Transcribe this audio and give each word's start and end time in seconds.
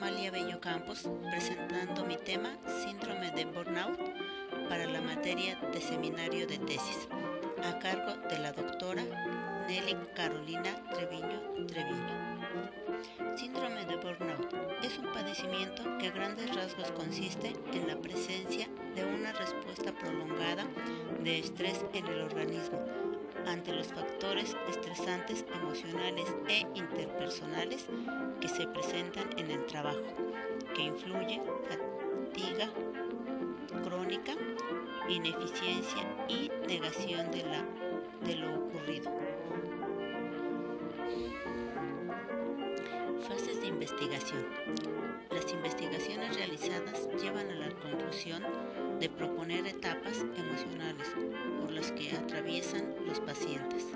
Amalia 0.00 0.30
Bello 0.30 0.60
Campos 0.60 1.08
presentando 1.28 2.04
mi 2.04 2.16
tema 2.16 2.56
Síndrome 2.84 3.32
de 3.32 3.46
Burnout 3.46 3.98
para 4.68 4.86
la 4.86 5.00
materia 5.00 5.56
de 5.72 5.80
seminario 5.80 6.46
de 6.46 6.56
tesis, 6.58 7.08
a 7.64 7.80
cargo 7.80 8.14
de 8.28 8.38
la 8.38 8.52
doctora 8.52 9.02
Nelly 9.66 9.96
Carolina 10.14 10.72
Treviño 10.94 11.66
Treviño. 11.66 13.36
Síndrome 13.36 13.86
de 13.86 13.96
Burnout 13.96 14.54
es 14.84 14.96
un 14.98 15.12
padecimiento 15.12 15.82
que 15.98 16.06
a 16.06 16.12
grandes 16.12 16.54
rasgos 16.54 16.92
consiste 16.92 17.52
en 17.72 17.88
la 17.88 17.96
presencia 17.96 18.68
de 18.94 19.04
una 19.04 19.32
respuesta 19.32 19.92
prolongada 19.98 20.64
de 21.24 21.40
estrés 21.40 21.84
en 21.92 22.06
el 22.06 22.20
organismo 22.20 22.78
ante 23.48 23.72
los 23.72 23.88
factores 23.88 24.56
estresantes 24.68 25.44
emocionales 25.54 26.26
e 26.48 26.60
interpersonales 26.74 27.86
que 28.40 28.48
se 28.48 28.66
presentan 28.68 29.28
en 29.36 29.50
el 29.50 29.66
trabajo, 29.66 30.02
que 30.74 30.82
influyen 30.82 31.42
fatiga 31.68 32.70
crónica, 33.82 34.34
ineficiencia 35.08 36.02
y 36.28 36.50
negación 36.66 37.30
de, 37.30 37.44
la, 37.44 37.64
de 38.26 38.36
lo 38.36 38.54
ocurrido. 38.54 39.10
Fases 43.28 43.60
de 43.60 43.66
investigación. 43.66 44.46
Las 45.30 45.52
investigaciones 45.52 46.36
realizadas 46.36 47.08
llevan 47.20 47.50
a 47.50 47.54
la 47.54 47.70
conclusión 47.70 48.42
de 49.00 49.08
proponer 49.08 49.66
etapas 49.66 50.24
emocionales 50.36 51.08
por 51.60 51.70
las 51.70 51.92
que 51.92 52.12
atraviesan 52.12 52.94
los 53.06 53.20
pacientes. 53.20 53.86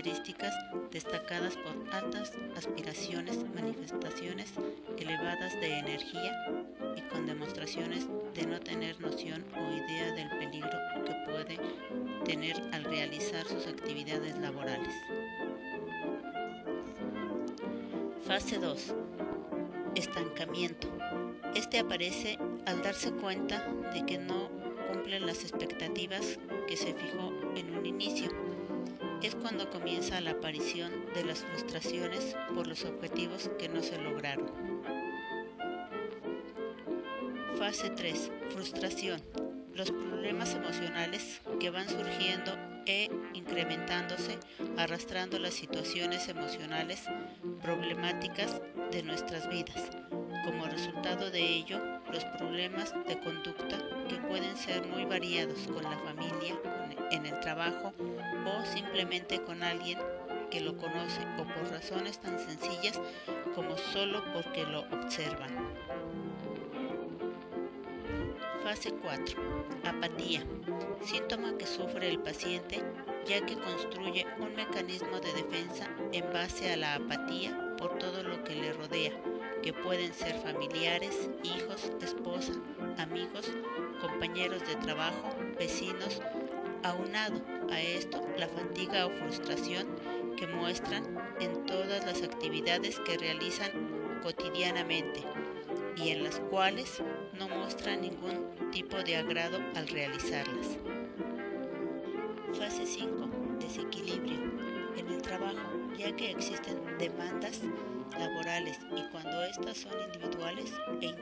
Características 0.00 0.54
destacadas 0.90 1.56
por 1.56 1.94
altas 1.94 2.32
aspiraciones, 2.56 3.38
manifestaciones 3.54 4.50
elevadas 4.96 5.52
de 5.60 5.78
energía 5.78 6.32
y 6.96 7.02
con 7.12 7.26
demostraciones 7.26 8.06
de 8.34 8.46
no 8.46 8.58
tener 8.60 8.98
noción 9.00 9.44
o 9.54 9.72
idea 9.72 10.12
del 10.12 10.30
peligro 10.38 10.78
que 11.04 11.12
puede 11.30 11.58
tener 12.24 12.56
al 12.72 12.84
realizar 12.84 13.46
sus 13.46 13.66
actividades 13.66 14.38
laborales. 14.38 14.94
Fase 18.26 18.58
2. 18.58 18.94
Estancamiento. 19.96 20.88
Este 21.54 21.78
aparece 21.78 22.38
al 22.64 22.82
darse 22.82 23.12
cuenta 23.12 23.68
de 23.92 24.06
que 24.06 24.16
no 24.16 24.48
cumplen 24.90 25.26
las 25.26 25.42
expectativas 25.42 26.38
que 26.66 26.76
se 26.76 26.94
fijó 26.94 27.34
en 27.54 27.76
un 27.76 27.84
inicio. 27.84 28.30
Es 29.22 29.34
cuando 29.34 29.68
comienza 29.68 30.18
la 30.22 30.30
aparición 30.30 30.90
de 31.14 31.24
las 31.24 31.40
frustraciones 31.40 32.34
por 32.54 32.66
los 32.66 32.86
objetivos 32.86 33.50
que 33.58 33.68
no 33.68 33.82
se 33.82 33.98
lograron. 33.98 34.50
Fase 37.58 37.90
3. 37.90 38.32
Frustración. 38.48 39.20
Los 39.74 39.90
problemas 39.90 40.54
emocionales 40.54 41.42
que 41.60 41.68
van 41.68 41.86
surgiendo 41.86 42.56
e 42.86 43.10
incrementándose, 43.34 44.38
arrastrando 44.78 45.38
las 45.38 45.52
situaciones 45.52 46.28
emocionales 46.28 47.04
problemáticas 47.60 48.62
de 48.90 49.02
nuestras 49.02 49.50
vidas. 49.50 49.90
Como 50.46 50.64
resultado 50.64 51.30
de 51.30 51.42
ello, 51.42 51.99
los 52.12 52.24
problemas 52.24 52.94
de 53.06 53.18
conducta 53.20 53.78
que 54.08 54.16
pueden 54.16 54.56
ser 54.56 54.86
muy 54.86 55.04
variados 55.04 55.66
con 55.68 55.82
la 55.82 55.98
familia, 55.98 56.58
en 57.10 57.26
el 57.26 57.38
trabajo 57.40 57.92
o 57.98 58.66
simplemente 58.66 59.42
con 59.42 59.62
alguien 59.62 59.98
que 60.50 60.60
lo 60.60 60.76
conoce 60.76 61.20
o 61.38 61.44
por 61.44 61.70
razones 61.70 62.18
tan 62.18 62.38
sencillas 62.38 63.00
como 63.54 63.76
solo 63.76 64.22
porque 64.32 64.64
lo 64.64 64.80
observan. 64.80 65.50
Fase 68.62 68.92
4. 68.92 69.40
Apatía. 69.84 70.44
Síntoma 71.02 71.56
que 71.56 71.66
sufre 71.66 72.08
el 72.08 72.18
paciente 72.18 72.82
ya 73.26 73.44
que 73.44 73.56
construye 73.56 74.26
un 74.38 74.54
mecanismo 74.54 75.20
de 75.20 75.32
defensa 75.32 75.88
en 76.12 76.32
base 76.32 76.72
a 76.72 76.76
la 76.76 76.94
apatía 76.94 77.76
por 77.76 77.98
todo 77.98 78.22
lo 78.22 78.42
que 78.44 78.54
le 78.54 78.72
rodea, 78.72 79.12
que 79.62 79.72
pueden 79.72 80.12
ser 80.14 80.38
familiares, 80.40 81.30
hijos, 81.42 81.92
esposa, 82.00 82.52
amigos, 82.98 83.52
compañeros 84.00 84.66
de 84.66 84.76
trabajo, 84.76 85.28
vecinos, 85.58 86.20
aunado 86.82 87.40
a 87.70 87.80
esto 87.80 88.26
la 88.38 88.48
fatiga 88.48 89.06
o 89.06 89.10
frustración 89.10 89.86
que 90.36 90.46
muestran 90.46 91.04
en 91.40 91.66
todas 91.66 92.06
las 92.06 92.22
actividades 92.22 92.98
que 93.00 93.18
realizan 93.18 93.70
cotidianamente 94.22 95.22
y 95.96 96.10
en 96.10 96.24
las 96.24 96.40
cuales 96.40 97.02
no 97.38 97.48
muestran 97.48 98.00
ningún 98.00 98.70
tipo 98.70 98.96
de 99.02 99.16
agrado 99.16 99.58
al 99.74 99.88
realizarlas. 99.88 100.78
Fase 102.58 102.86
5. 102.86 103.28
Desequilibrio. 103.60 104.38
En 104.96 105.08
el 105.08 105.22
trabajo, 105.22 105.58
ya 105.96 106.14
que 106.16 106.30
existen 106.30 106.78
demandas 106.98 107.62
laborales 108.18 108.78
y 108.96 109.02
cuando 109.10 109.42
estas 109.44 109.78
son 109.78 109.92
individuales 110.02 110.72
e 111.00 111.14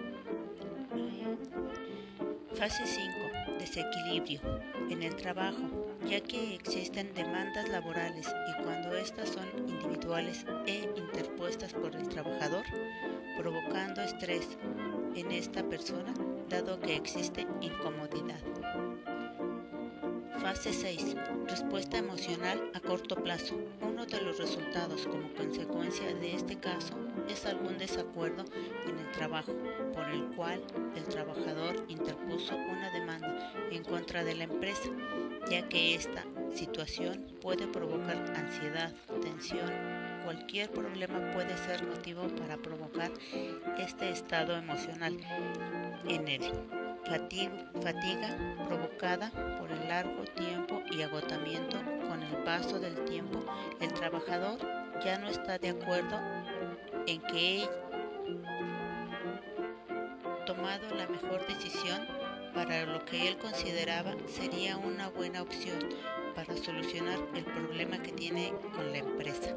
Fase 2.58 2.84
5. 2.86 3.58
Desequilibrio. 3.60 4.40
En 4.90 5.04
el 5.04 5.14
trabajo, 5.14 5.62
ya 6.08 6.20
que 6.20 6.56
existen 6.56 7.14
demandas 7.14 7.68
laborales 7.68 8.26
y 8.26 8.62
cuando 8.64 8.96
estas 8.96 9.28
son 9.28 9.46
individuales 9.68 10.44
e 10.66 10.90
interpuestas 10.96 11.72
por 11.72 11.94
el 11.94 12.08
trabajador, 12.08 12.64
provocando 13.36 14.02
estrés 14.02 14.58
en 15.14 15.30
esta 15.30 15.62
persona, 15.62 16.12
dado 16.48 16.80
que 16.80 16.96
existe 16.96 17.46
incomodidad. 17.60 18.40
Fase 20.40 20.72
6. 20.72 21.16
Respuesta 21.48 21.98
emocional 21.98 22.70
a 22.72 22.80
corto 22.80 23.16
plazo. 23.16 23.56
Uno 23.80 24.06
de 24.06 24.20
los 24.20 24.38
resultados 24.38 25.06
como 25.06 25.32
consecuencia 25.34 26.14
de 26.14 26.36
este 26.36 26.56
caso 26.58 26.94
es 27.28 27.44
algún 27.44 27.76
desacuerdo 27.76 28.44
en 28.86 28.98
el 28.98 29.10
trabajo, 29.12 29.52
por 29.92 30.08
el 30.08 30.24
cual 30.36 30.62
el 30.94 31.04
trabajador 31.04 31.84
interpuso 31.88 32.54
una 32.54 32.90
demanda 32.92 33.52
en 33.72 33.82
contra 33.82 34.22
de 34.22 34.36
la 34.36 34.44
empresa, 34.44 34.88
ya 35.50 35.68
que 35.68 35.94
esta 35.96 36.24
situación 36.54 37.26
puede 37.40 37.66
provocar 37.66 38.16
ansiedad, 38.36 38.94
tensión, 39.20 39.72
cualquier 40.24 40.70
problema 40.70 41.32
puede 41.32 41.56
ser 41.58 41.84
motivo 41.84 42.28
para 42.36 42.56
provocar 42.56 43.10
este 43.78 44.10
estado 44.10 44.56
emocional 44.56 45.18
en 46.06 46.28
él 46.28 46.87
fatiga 47.04 48.36
provocada 48.66 49.30
por 49.58 49.70
el 49.70 49.88
largo 49.88 50.24
tiempo 50.36 50.82
y 50.90 51.02
agotamiento 51.02 51.78
con 52.08 52.22
el 52.22 52.36
paso 52.44 52.78
del 52.78 53.04
tiempo, 53.04 53.44
el 53.80 53.92
trabajador 53.92 54.58
ya 55.04 55.18
no 55.18 55.28
está 55.28 55.58
de 55.58 55.70
acuerdo 55.70 56.18
en 57.06 57.20
que 57.22 57.62
he 57.62 57.68
tomado 60.46 60.94
la 60.96 61.06
mejor 61.06 61.46
decisión 61.46 62.06
para 62.54 62.86
lo 62.86 63.04
que 63.04 63.28
él 63.28 63.38
consideraba 63.38 64.14
sería 64.26 64.76
una 64.76 65.08
buena 65.08 65.42
opción 65.42 65.78
para 66.34 66.56
solucionar 66.56 67.18
el 67.34 67.44
problema 67.44 67.98
que 68.02 68.12
tiene 68.12 68.52
con 68.74 68.90
la 68.92 68.98
empresa. 68.98 69.54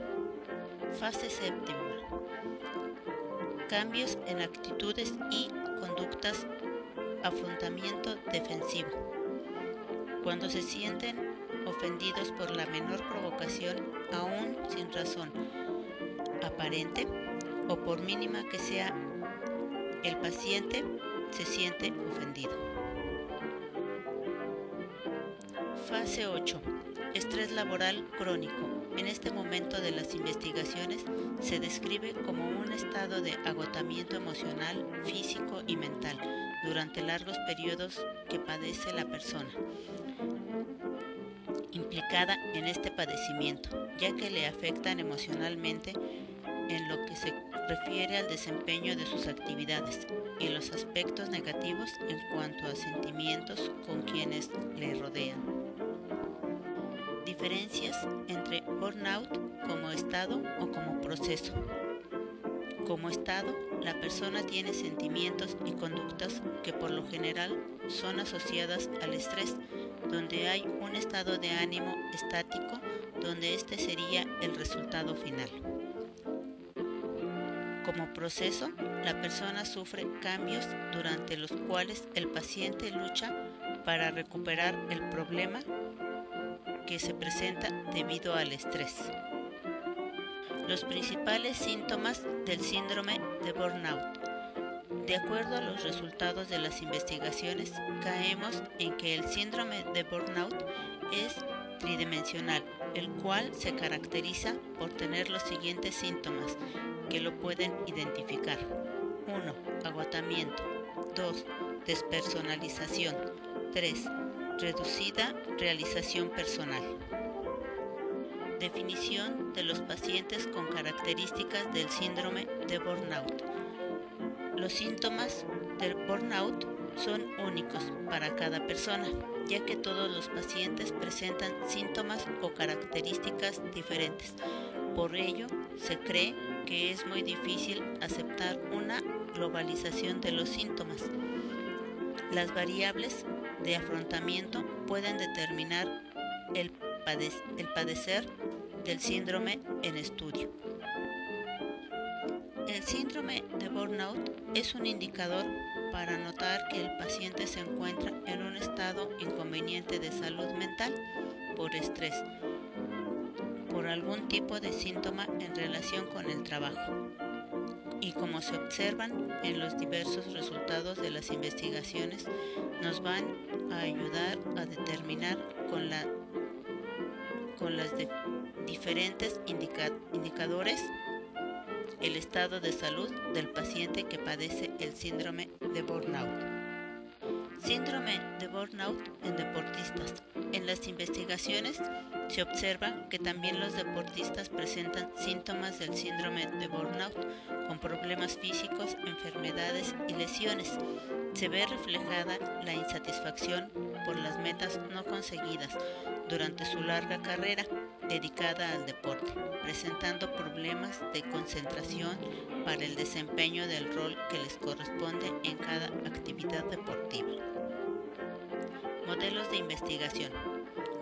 Fase 0.99 1.29
séptima. 1.29 1.79
Cambios 3.69 4.17
en 4.27 4.41
actitudes 4.41 5.13
y 5.31 5.49
conductas 5.79 6.45
afrontamiento 7.23 8.15
defensivo. 8.31 8.89
Cuando 10.23 10.49
se 10.49 10.61
sienten 10.61 11.17
ofendidos 11.65 12.31
por 12.31 12.51
la 12.51 12.65
menor 12.67 13.01
provocación, 13.09 13.77
aún 14.13 14.57
sin 14.69 14.91
razón 14.91 15.31
aparente 16.43 17.07
o 17.67 17.75
por 17.77 18.01
mínima 18.01 18.47
que 18.49 18.59
sea, 18.59 18.93
el 20.03 20.17
paciente 20.17 20.83
se 21.31 21.45
siente 21.45 21.93
ofendido. 22.11 22.51
Fase 25.87 26.27
8. 26.27 26.61
Estrés 27.13 27.51
laboral 27.51 28.05
crónico. 28.17 28.53
En 28.97 29.07
este 29.07 29.31
momento 29.31 29.79
de 29.81 29.91
las 29.91 30.13
investigaciones 30.13 31.03
se 31.41 31.59
describe 31.59 32.13
como 32.25 32.47
un 32.47 32.71
estado 32.71 33.21
de 33.21 33.33
agotamiento 33.45 34.15
emocional, 34.15 34.85
físico 35.03 35.61
y 35.67 35.77
mental 35.77 36.17
durante 36.63 37.01
largos 37.01 37.37
periodos 37.47 37.99
que 38.29 38.39
padece 38.39 38.93
la 38.93 39.05
persona 39.05 39.49
implicada 41.71 42.35
en 42.53 42.67
este 42.67 42.91
padecimiento, 42.91 43.69
ya 43.97 44.15
que 44.15 44.29
le 44.29 44.45
afectan 44.47 44.99
emocionalmente 44.99 45.93
en 46.69 46.89
lo 46.89 47.05
que 47.05 47.15
se 47.15 47.33
refiere 47.67 48.17
al 48.17 48.27
desempeño 48.27 48.95
de 48.95 49.05
sus 49.05 49.27
actividades 49.27 50.07
y 50.39 50.49
los 50.49 50.71
aspectos 50.71 51.29
negativos 51.29 51.89
en 52.07 52.19
cuanto 52.33 52.67
a 52.67 52.75
sentimientos 52.75 53.71
con 53.85 54.01
quienes 54.03 54.49
le 54.77 54.95
rodean. 54.95 55.41
Diferencias 57.25 57.97
entre 58.27 58.61
burnout 58.61 59.29
como 59.67 59.91
estado 59.91 60.41
o 60.59 60.71
como 60.71 60.99
proceso. 61.01 61.53
Como 62.87 63.09
estado, 63.09 63.55
la 63.83 63.99
persona 63.99 64.43
tiene 64.43 64.73
sentimientos 64.73 65.57
y 65.65 65.71
conductas 65.71 66.41
que 66.63 66.73
por 66.73 66.91
lo 66.91 67.07
general 67.07 67.57
son 67.87 68.19
asociadas 68.19 68.89
al 69.01 69.13
estrés, 69.13 69.55
donde 70.09 70.49
hay 70.49 70.63
un 70.81 70.95
estado 70.95 71.37
de 71.37 71.49
ánimo 71.51 71.93
estático, 72.13 72.79
donde 73.21 73.55
este 73.55 73.77
sería 73.77 74.25
el 74.41 74.55
resultado 74.55 75.15
final. 75.15 75.49
Como 77.85 78.13
proceso, 78.13 78.69
la 79.03 79.19
persona 79.21 79.65
sufre 79.65 80.07
cambios 80.21 80.65
durante 80.93 81.35
los 81.35 81.51
cuales 81.51 82.07
el 82.13 82.27
paciente 82.27 82.91
lucha 82.91 83.35
para 83.83 84.11
recuperar 84.11 84.75
el 84.89 85.09
problema 85.09 85.59
que 86.85 86.99
se 86.99 87.13
presenta 87.13 87.69
debido 87.93 88.35
al 88.35 88.51
estrés. 88.51 88.95
Los 90.67 90.83
principales 90.83 91.57
síntomas 91.57 92.23
del 92.45 92.61
síndrome 92.61 93.19
de 93.43 93.51
burnout. 93.51 94.21
De 95.05 95.15
acuerdo 95.15 95.57
a 95.57 95.61
los 95.61 95.83
resultados 95.83 96.49
de 96.49 96.59
las 96.59 96.81
investigaciones, 96.81 97.73
caemos 98.03 98.63
en 98.79 98.95
que 98.97 99.15
el 99.15 99.27
síndrome 99.27 99.83
de 99.93 100.03
burnout 100.03 100.55
es 101.11 101.35
tridimensional, 101.79 102.63
el 102.93 103.09
cual 103.09 103.53
se 103.53 103.75
caracteriza 103.75 104.53
por 104.79 104.93
tener 104.93 105.29
los 105.29 105.41
siguientes 105.43 105.95
síntomas 105.95 106.57
que 107.09 107.19
lo 107.19 107.37
pueden 107.39 107.73
identificar. 107.87 108.59
1. 109.27 109.55
Agotamiento. 109.83 110.63
2. 111.15 111.45
Despersonalización. 111.85 113.15
3. 113.73 114.05
Reducida 114.59 115.35
realización 115.57 116.29
personal. 116.29 116.83
Definición 118.61 119.53
de 119.53 119.63
los 119.63 119.79
pacientes 119.79 120.45
con 120.45 120.67
características 120.67 121.73
del 121.73 121.89
síndrome 121.89 122.45
de 122.67 122.77
burnout. 122.77 123.41
Los 124.55 124.73
síntomas 124.73 125.47
del 125.79 125.95
burnout 125.95 126.67
son 126.95 127.23
únicos 127.39 127.91
para 128.07 128.35
cada 128.35 128.67
persona, 128.67 129.07
ya 129.47 129.65
que 129.65 129.75
todos 129.75 130.11
los 130.11 130.29
pacientes 130.29 130.91
presentan 130.91 131.51
síntomas 131.67 132.27
o 132.43 132.53
características 132.53 133.63
diferentes. 133.73 134.35
Por 134.95 135.15
ello, 135.15 135.47
se 135.77 135.97
cree 135.97 136.35
que 136.67 136.91
es 136.91 137.03
muy 137.07 137.23
difícil 137.23 137.81
aceptar 137.99 138.59
una 138.71 139.01
globalización 139.33 140.21
de 140.21 140.33
los 140.33 140.49
síntomas. 140.49 141.09
Las 142.31 142.53
variables 142.53 143.25
de 143.63 143.77
afrontamiento 143.77 144.63
pueden 144.85 145.17
determinar 145.17 145.87
el, 146.53 146.71
padecer 147.03 148.25
del 148.85 148.99
síndrome 148.99 149.59
en 149.83 149.97
estudio. 149.97 150.49
El 152.67 152.83
síndrome 152.83 153.43
de 153.59 153.69
burnout 153.69 154.17
es 154.55 154.75
un 154.75 154.85
indicador 154.85 155.45
para 155.91 156.17
notar 156.17 156.67
que 156.69 156.81
el 156.81 156.97
paciente 156.97 157.45
se 157.45 157.59
encuentra 157.59 158.11
en 158.25 158.41
un 158.41 158.55
estado 158.55 159.09
inconveniente 159.19 159.99
de 159.99 160.11
salud 160.11 160.49
mental 160.57 160.93
por 161.55 161.75
estrés, 161.75 162.15
por 163.69 163.87
algún 163.87 164.27
tipo 164.27 164.59
de 164.59 164.71
síntoma 164.71 165.27
en 165.39 165.55
relación 165.55 166.05
con 166.07 166.29
el 166.29 166.43
trabajo. 166.43 167.09
Y 167.99 168.13
como 168.13 168.41
se 168.41 168.55
observan 168.55 169.29
en 169.43 169.59
los 169.59 169.77
diversos 169.77 170.33
resultados 170.33 170.99
de 170.99 171.11
las 171.11 171.29
investigaciones, 171.29 172.25
nos 172.81 173.01
van 173.01 173.23
a 173.71 173.81
ayudar 173.81 174.39
a 174.57 174.65
determinar 174.65 175.37
con, 175.69 175.89
la, 175.89 176.05
con 177.61 177.77
los 177.77 177.91
diferentes 178.65 179.39
indicadores 179.45 180.81
el 182.01 182.15
estado 182.15 182.59
de 182.59 182.73
salud 182.73 183.11
del 183.35 183.49
paciente 183.49 184.03
que 184.03 184.17
padece 184.17 184.71
el 184.79 184.95
síndrome 184.95 185.49
de 185.73 185.83
burnout. 185.83 186.27
Síndrome 187.63 188.19
de 188.39 188.47
burnout 188.47 188.97
en 189.23 189.37
deportistas. 189.37 190.23
En 190.51 190.65
las 190.65 190.87
investigaciones 190.87 191.79
se 192.27 192.41
observa 192.41 193.07
que 193.09 193.19
también 193.19 193.59
los 193.59 193.73
deportistas 193.73 194.49
presentan 194.49 195.11
síntomas 195.15 195.77
del 195.77 195.93
síndrome 195.93 196.47
de 196.47 196.67
burnout 196.67 197.15
con 197.67 197.77
problemas 197.77 198.35
físicos, 198.37 198.97
enfermedades 199.05 199.93
y 200.07 200.13
lesiones. 200.15 200.71
Se 201.33 201.49
ve 201.49 201.67
reflejada 201.67 202.39
la 202.65 202.73
insatisfacción 202.73 203.69
por 204.05 204.15
las 204.15 204.39
metas 204.39 204.79
no 204.91 205.03
conseguidas 205.03 205.77
durante 206.31 206.65
su 206.65 206.79
larga 206.79 207.21
carrera 207.21 207.65
dedicada 208.07 208.71
al 208.71 208.85
deporte, 208.85 209.33
presentando 209.63 210.31
problemas 210.31 211.01
de 211.13 211.23
concentración 211.23 212.17
para 212.63 212.85
el 212.85 212.95
desempeño 212.95 213.67
del 213.67 213.93
rol 213.93 214.17
que 214.29 214.37
les 214.37 214.55
corresponde 214.55 215.27
en 215.43 215.57
cada 215.57 215.87
actividad 216.07 216.63
deportiva. 216.65 217.27
Modelos 219.05 219.51
de 219.51 219.57
investigación. 219.57 220.31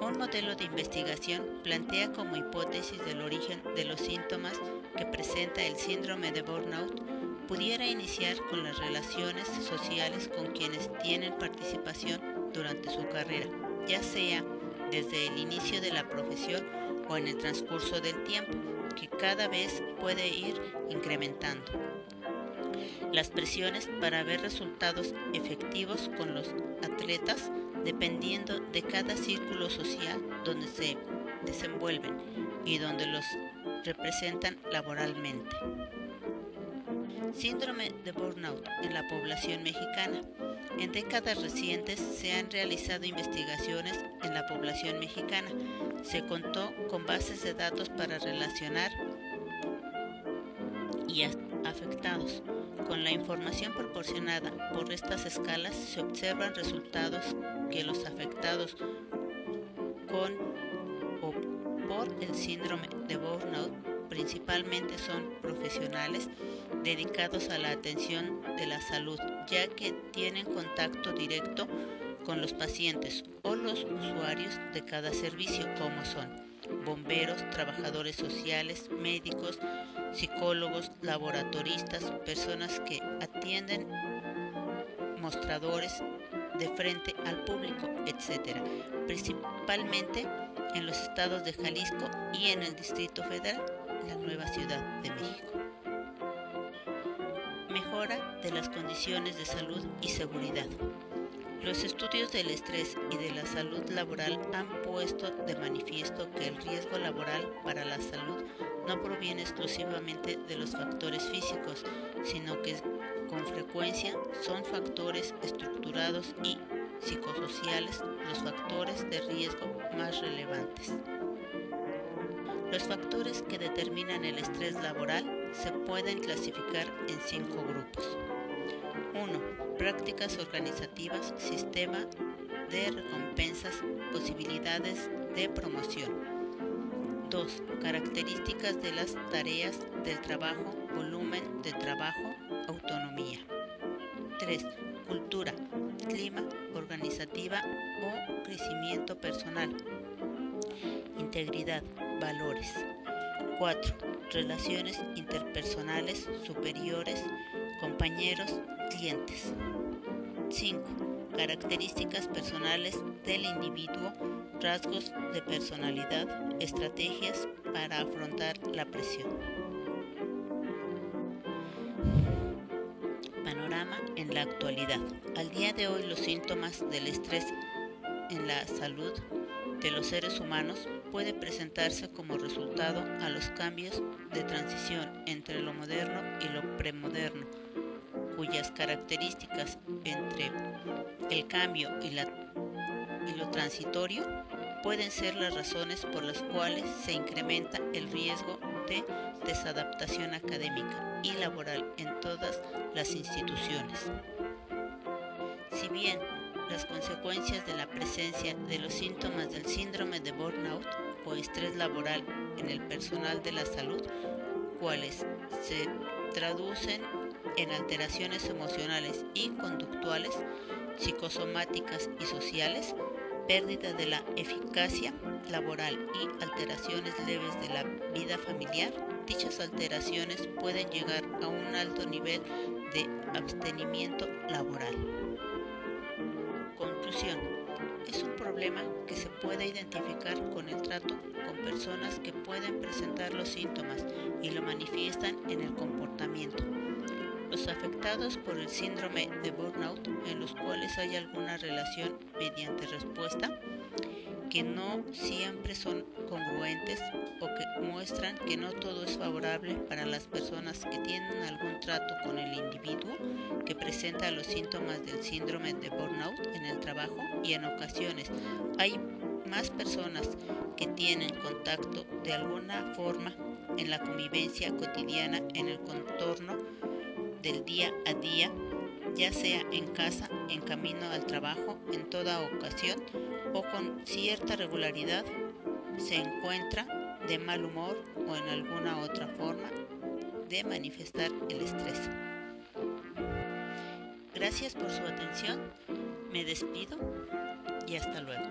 Un 0.01 0.17
modelo 0.17 0.55
de 0.55 0.63
investigación 0.63 1.61
plantea 1.63 2.11
como 2.11 2.35
hipótesis 2.35 3.03
del 3.05 3.21
origen 3.21 3.61
de 3.75 3.85
los 3.85 3.99
síntomas 3.99 4.53
que 4.97 5.05
presenta 5.05 5.61
el 5.63 5.75
síndrome 5.77 6.31
de 6.31 6.41
burnout 6.41 6.99
pudiera 7.47 7.85
iniciar 7.85 8.35
con 8.49 8.63
las 8.63 8.79
relaciones 8.79 9.47
sociales 9.47 10.29
con 10.35 10.47
quienes 10.53 10.89
tienen 11.03 11.37
participación 11.37 12.51
durante 12.53 12.89
su 12.89 13.07
carrera, 13.09 13.47
ya 13.87 14.01
sea 14.01 14.43
desde 14.91 15.27
el 15.27 15.37
inicio 15.37 15.81
de 15.81 15.91
la 15.91 16.07
profesión 16.07 16.65
o 17.07 17.17
en 17.17 17.27
el 17.27 17.37
transcurso 17.37 17.99
del 17.99 18.23
tiempo, 18.23 18.57
que 18.99 19.07
cada 19.07 19.47
vez 19.47 19.81
puede 19.99 20.27
ir 20.27 20.55
incrementando. 20.89 21.71
Las 23.11 23.29
presiones 23.29 23.89
para 23.99 24.23
ver 24.23 24.41
resultados 24.41 25.13
efectivos 25.33 26.09
con 26.17 26.35
los 26.35 26.53
atletas 26.83 27.51
dependiendo 27.83 28.59
de 28.59 28.81
cada 28.81 29.15
círculo 29.15 29.69
social 29.69 30.21
donde 30.43 30.67
se 30.67 30.97
desenvuelven 31.45 32.15
y 32.65 32.77
donde 32.77 33.05
los 33.07 33.25
representan 33.83 34.57
laboralmente. 34.71 35.55
Síndrome 37.33 37.91
de 38.03 38.11
burnout 38.11 38.65
en 38.83 38.93
la 38.93 39.07
población 39.07 39.63
mexicana. 39.63 40.21
En 40.79 40.93
décadas 40.93 41.41
recientes 41.41 41.99
se 41.99 42.31
han 42.31 42.49
realizado 42.49 43.05
investigaciones 43.05 43.99
en 44.23 44.33
la 44.33 44.47
población 44.47 44.97
mexicana. 44.99 45.49
Se 46.03 46.25
contó 46.25 46.73
con 46.89 47.05
bases 47.05 47.43
de 47.43 47.53
datos 47.53 47.89
para 47.89 48.17
relacionar 48.17 48.89
y 51.09 51.23
afectados. 51.65 52.41
Con 52.87 53.03
la 53.03 53.11
información 53.11 53.73
proporcionada 53.73 54.71
por 54.73 54.91
estas 54.93 55.25
escalas 55.25 55.75
se 55.75 55.99
observan 55.99 56.55
resultados 56.55 57.35
que 57.69 57.83
los 57.83 58.05
afectados 58.05 58.77
con 60.09 60.37
o 61.21 61.33
por 61.89 62.07
el 62.23 62.33
síndrome 62.33 62.87
de 63.07 63.17
burnout 63.17 63.88
principalmente 64.09 64.97
son 64.97 65.29
profesionales 65.41 66.27
dedicados 66.83 67.49
a 67.49 67.57
la 67.57 67.71
atención 67.71 68.41
de 68.57 68.67
la 68.67 68.81
salud, 68.81 69.19
ya 69.47 69.67
que 69.67 69.93
tienen 70.11 70.45
contacto 70.45 71.13
directo 71.13 71.67
con 72.25 72.41
los 72.41 72.53
pacientes 72.53 73.23
o 73.43 73.55
los 73.55 73.85
usuarios 73.85 74.59
de 74.73 74.83
cada 74.83 75.13
servicio, 75.13 75.65
como 75.77 76.03
son 76.05 76.49
bomberos, 76.85 77.49
trabajadores 77.51 78.15
sociales, 78.15 78.89
médicos, 78.91 79.59
psicólogos, 80.13 80.91
laboratoristas, 81.01 82.03
personas 82.25 82.81
que 82.81 83.01
atienden 83.21 83.87
mostradores 85.21 86.03
de 86.59 86.69
frente 86.69 87.15
al 87.25 87.43
público, 87.45 87.87
etc. 88.05 88.57
Principalmente 89.07 90.27
en 90.75 90.85
los 90.85 90.97
estados 90.97 91.43
de 91.43 91.53
Jalisco 91.53 92.09
y 92.33 92.47
en 92.47 92.63
el 92.63 92.75
Distrito 92.75 93.23
Federal, 93.23 93.78
nueva 94.15 94.47
Ciudad 94.47 94.81
de 95.01 95.09
México. 95.11 95.53
Mejora 97.69 98.39
de 98.41 98.51
las 98.51 98.69
condiciones 98.69 99.37
de 99.37 99.45
salud 99.45 99.85
y 100.01 100.09
seguridad. 100.09 100.67
Los 101.63 101.83
estudios 101.83 102.31
del 102.31 102.49
estrés 102.49 102.95
y 103.11 103.17
de 103.17 103.31
la 103.31 103.45
salud 103.45 103.87
laboral 103.89 104.39
han 104.53 104.81
puesto 104.81 105.29
de 105.45 105.55
manifiesto 105.55 106.29
que 106.31 106.47
el 106.47 106.57
riesgo 106.57 106.97
laboral 106.97 107.47
para 107.63 107.83
la 107.83 107.99
salud 107.99 108.43
no 108.87 109.01
proviene 109.03 109.41
exclusivamente 109.41 110.37
de 110.47 110.55
los 110.55 110.71
factores 110.71 111.23
físicos, 111.29 111.83
sino 112.23 112.61
que 112.61 112.77
con 113.27 113.45
frecuencia 113.45 114.15
son 114.41 114.63
factores 114.65 115.35
estructurados 115.43 116.33
y 116.43 116.57
psicosociales 116.99 118.01
los 118.27 118.39
factores 118.39 119.09
de 119.09 119.21
riesgo 119.21 119.67
más 119.97 120.19
relevantes. 120.21 120.93
Los 122.71 122.83
factores 122.83 123.41
que 123.41 123.57
determinan 123.57 124.23
el 124.23 124.37
estrés 124.37 124.75
laboral 124.75 125.25
se 125.53 125.71
pueden 125.71 126.19
clasificar 126.19 126.85
en 127.07 127.19
cinco 127.25 127.63
grupos. 127.67 128.17
1. 129.15 129.77
Prácticas 129.77 130.37
organizativas, 130.37 131.33
sistema 131.37 132.05
de 132.69 132.91
recompensas, 132.91 133.73
posibilidades 134.11 135.09
de 135.35 135.49
promoción. 135.49 136.11
2. 137.31 137.63
Características 137.81 138.81
de 138.83 138.91
las 138.91 139.15
tareas 139.31 139.79
del 140.03 140.21
trabajo, 140.21 140.75
volumen 140.95 141.63
de 141.63 141.73
trabajo, 141.73 142.35
autonomía. 142.67 143.39
3. 144.39 144.65
Cultura, 145.07 145.53
clima 146.07 146.43
organizativa 146.75 147.63
o 148.03 148.43
crecimiento 148.43 149.17
personal. 149.17 149.75
Integridad, 151.17 151.83
valores. 152.19 152.73
4. 153.57 153.95
Relaciones 154.31 155.01
interpersonales 155.15 156.29
superiores, 156.45 157.23
compañeros, 157.79 158.59
clientes. 158.91 159.53
5. 160.49 160.81
Características 161.35 162.27
personales 162.27 162.97
del 163.25 163.45
individuo, 163.45 164.13
rasgos 164.61 165.11
de 165.33 165.41
personalidad, 165.41 166.27
estrategias 166.61 167.47
para 167.73 168.01
afrontar 168.01 168.57
la 168.73 168.85
presión. 168.85 169.27
Panorama 173.43 173.97
en 174.15 174.33
la 174.33 174.43
actualidad. 174.43 174.99
Al 175.37 175.49
día 175.51 175.73
de 175.73 175.87
hoy 175.87 176.03
los 176.07 176.19
síntomas 176.19 176.83
del 176.89 177.07
estrés 177.07 177.45
en 178.29 178.47
la 178.47 178.67
salud 178.67 179.13
de 179.81 179.91
los 179.91 180.07
seres 180.07 180.39
humanos 180.39 180.87
puede 181.11 181.33
presentarse 181.33 182.09
como 182.09 182.37
resultado 182.37 183.03
a 183.21 183.29
los 183.29 183.49
cambios 183.49 184.01
de 184.33 184.43
transición 184.43 185.23
entre 185.25 185.61
lo 185.61 185.73
moderno 185.73 186.21
y 186.41 186.49
lo 186.49 186.77
premoderno, 186.77 187.45
cuyas 188.35 188.71
características 188.71 189.79
entre 190.03 190.51
el 191.29 191.47
cambio 191.47 191.89
y, 192.01 192.11
lo 192.11 193.49
transitorio 193.51 194.23
pueden 194.83 195.11
ser 195.11 195.35
las 195.35 195.53
razones 195.53 196.05
por 196.05 196.23
las 196.23 196.41
cuales 196.43 196.83
se 197.03 197.13
incrementa 197.13 197.79
el 197.93 198.09
riesgo 198.11 198.59
de 198.87 199.03
desadaptación 199.45 200.33
académica 200.33 201.21
y 201.23 201.33
laboral 201.33 201.93
en 201.97 202.19
todas 202.21 202.61
las 202.93 203.13
instituciones. 203.13 204.11
Si 205.71 205.87
bien 205.89 206.19
las 206.69 206.85
consecuencias 206.85 207.65
de 207.65 207.75
la 207.75 207.87
presencia 207.87 208.55
de 208.67 208.79
los 208.79 208.93
síntomas 208.93 209.51
del 209.51 209.65
síndrome 209.65 210.19
de 210.19 210.31
burnout 210.31 210.85
o 211.25 211.33
estrés 211.33 211.75
laboral 211.75 212.23
en 212.57 212.69
el 212.69 212.81
personal 212.81 213.41
de 213.43 213.51
la 213.51 213.65
salud, 213.65 214.01
cuales 214.79 215.25
se 215.61 215.87
traducen 216.33 217.01
en 217.57 217.71
alteraciones 217.71 218.47
emocionales 218.49 219.25
y 219.33 219.49
conductuales, 219.49 220.31
psicosomáticas 220.97 222.09
y 222.19 222.25
sociales, 222.25 222.95
pérdida 223.47 223.93
de 223.93 224.05
la 224.05 224.23
eficacia 224.35 225.13
laboral 225.49 225.97
y 226.13 226.43
alteraciones 226.43 227.13
leves 227.25 227.59
de 227.61 227.73
la 227.73 227.83
vida 228.13 228.37
familiar, 228.37 228.93
dichas 229.25 229.59
alteraciones 229.59 230.47
pueden 230.59 230.89
llegar 230.89 231.23
a 231.41 231.47
un 231.47 231.75
alto 231.75 232.05
nivel 232.05 232.41
de 232.93 233.09
abstenimiento 233.37 234.27
laboral. 234.49 235.28
Es 238.07 238.23
un 238.23 238.33
problema 238.37 238.81
que 239.05 239.13
se 239.13 239.27
puede 239.27 239.67
identificar 239.67 240.39
con 240.51 240.69
el 240.69 240.81
trato 240.81 241.15
con 241.45 241.57
personas 241.65 242.17
que 242.19 242.31
pueden 242.31 242.79
presentar 242.79 243.33
los 243.33 243.49
síntomas 243.49 244.05
y 244.41 244.51
lo 244.51 244.61
manifiestan 244.61 245.35
en 245.49 245.61
el 245.61 245.73
comportamiento. 245.73 246.63
Los 247.51 247.67
afectados 247.67 248.37
por 248.37 248.57
el 248.57 248.69
síndrome 248.69 249.29
de 249.43 249.51
burnout, 249.51 250.07
en 250.27 250.39
los 250.39 250.55
cuales 250.55 250.97
hay 250.97 251.17
alguna 251.17 251.57
relación 251.57 252.17
mediante 252.39 252.87
respuesta, 252.87 253.59
que 254.49 254.63
no 254.63 255.03
siempre 255.13 255.75
son 255.75 256.05
congruentes 256.27 256.99
o 257.39 257.45
que 257.45 257.85
muestran 257.85 258.37
que 258.39 258.57
no 258.57 258.71
todo 258.71 259.03
es 259.03 259.17
favorable 259.17 259.75
para 259.75 260.05
las 260.05 260.23
personas 260.23 260.85
que 260.85 260.97
tienen 260.99 261.43
algún 261.43 261.79
trato 261.79 262.15
con 262.23 262.39
el 262.39 262.53
individuo 262.57 263.15
que 263.65 263.75
presenta 263.75 264.31
los 264.31 264.47
síntomas 264.47 265.05
del 265.05 265.21
síndrome 265.23 265.73
de 265.73 265.89
burnout 265.89 266.39
en 266.53 266.65
el 266.65 266.79
trabajo 266.79 267.15
y 267.43 267.53
en 267.53 267.65
ocasiones. 267.65 268.31
Hay 268.79 268.99
más 269.45 269.69
personas 269.69 270.29
que 270.75 270.87
tienen 270.87 271.33
contacto 271.35 272.05
de 272.23 272.33
alguna 272.33 272.93
forma 272.95 273.35
en 273.77 273.89
la 273.89 273.99
convivencia 273.99 274.75
cotidiana 274.75 275.41
en 275.53 275.67
el 275.67 275.79
contorno 275.81 276.57
del 277.41 277.63
día 277.65 277.93
a 278.05 278.13
día, 278.15 278.51
ya 279.15 279.31
sea 279.31 279.61
en 279.71 279.87
casa, 279.93 280.27
en 280.49 280.61
camino 280.61 281.07
al 281.11 281.25
trabajo, 281.25 281.77
en 281.93 282.09
toda 282.09 282.41
ocasión 282.41 282.99
o 283.53 283.63
con 283.63 284.01
cierta 284.05 284.55
regularidad, 284.55 285.25
se 285.97 286.15
encuentra 286.15 286.85
de 287.27 287.37
mal 287.39 287.65
humor 287.65 287.97
o 288.27 288.35
en 288.35 288.49
alguna 288.49 288.99
otra 288.99 289.27
forma 289.27 289.69
de 290.49 290.63
manifestar 290.63 291.31
el 291.49 291.61
estrés. 291.61 292.09
Gracias 294.33 294.73
por 294.73 294.89
su 294.89 295.01
atención, 295.03 295.59
me 296.31 296.45
despido 296.45 296.97
y 297.87 297.95
hasta 297.95 298.21
luego. 298.21 298.49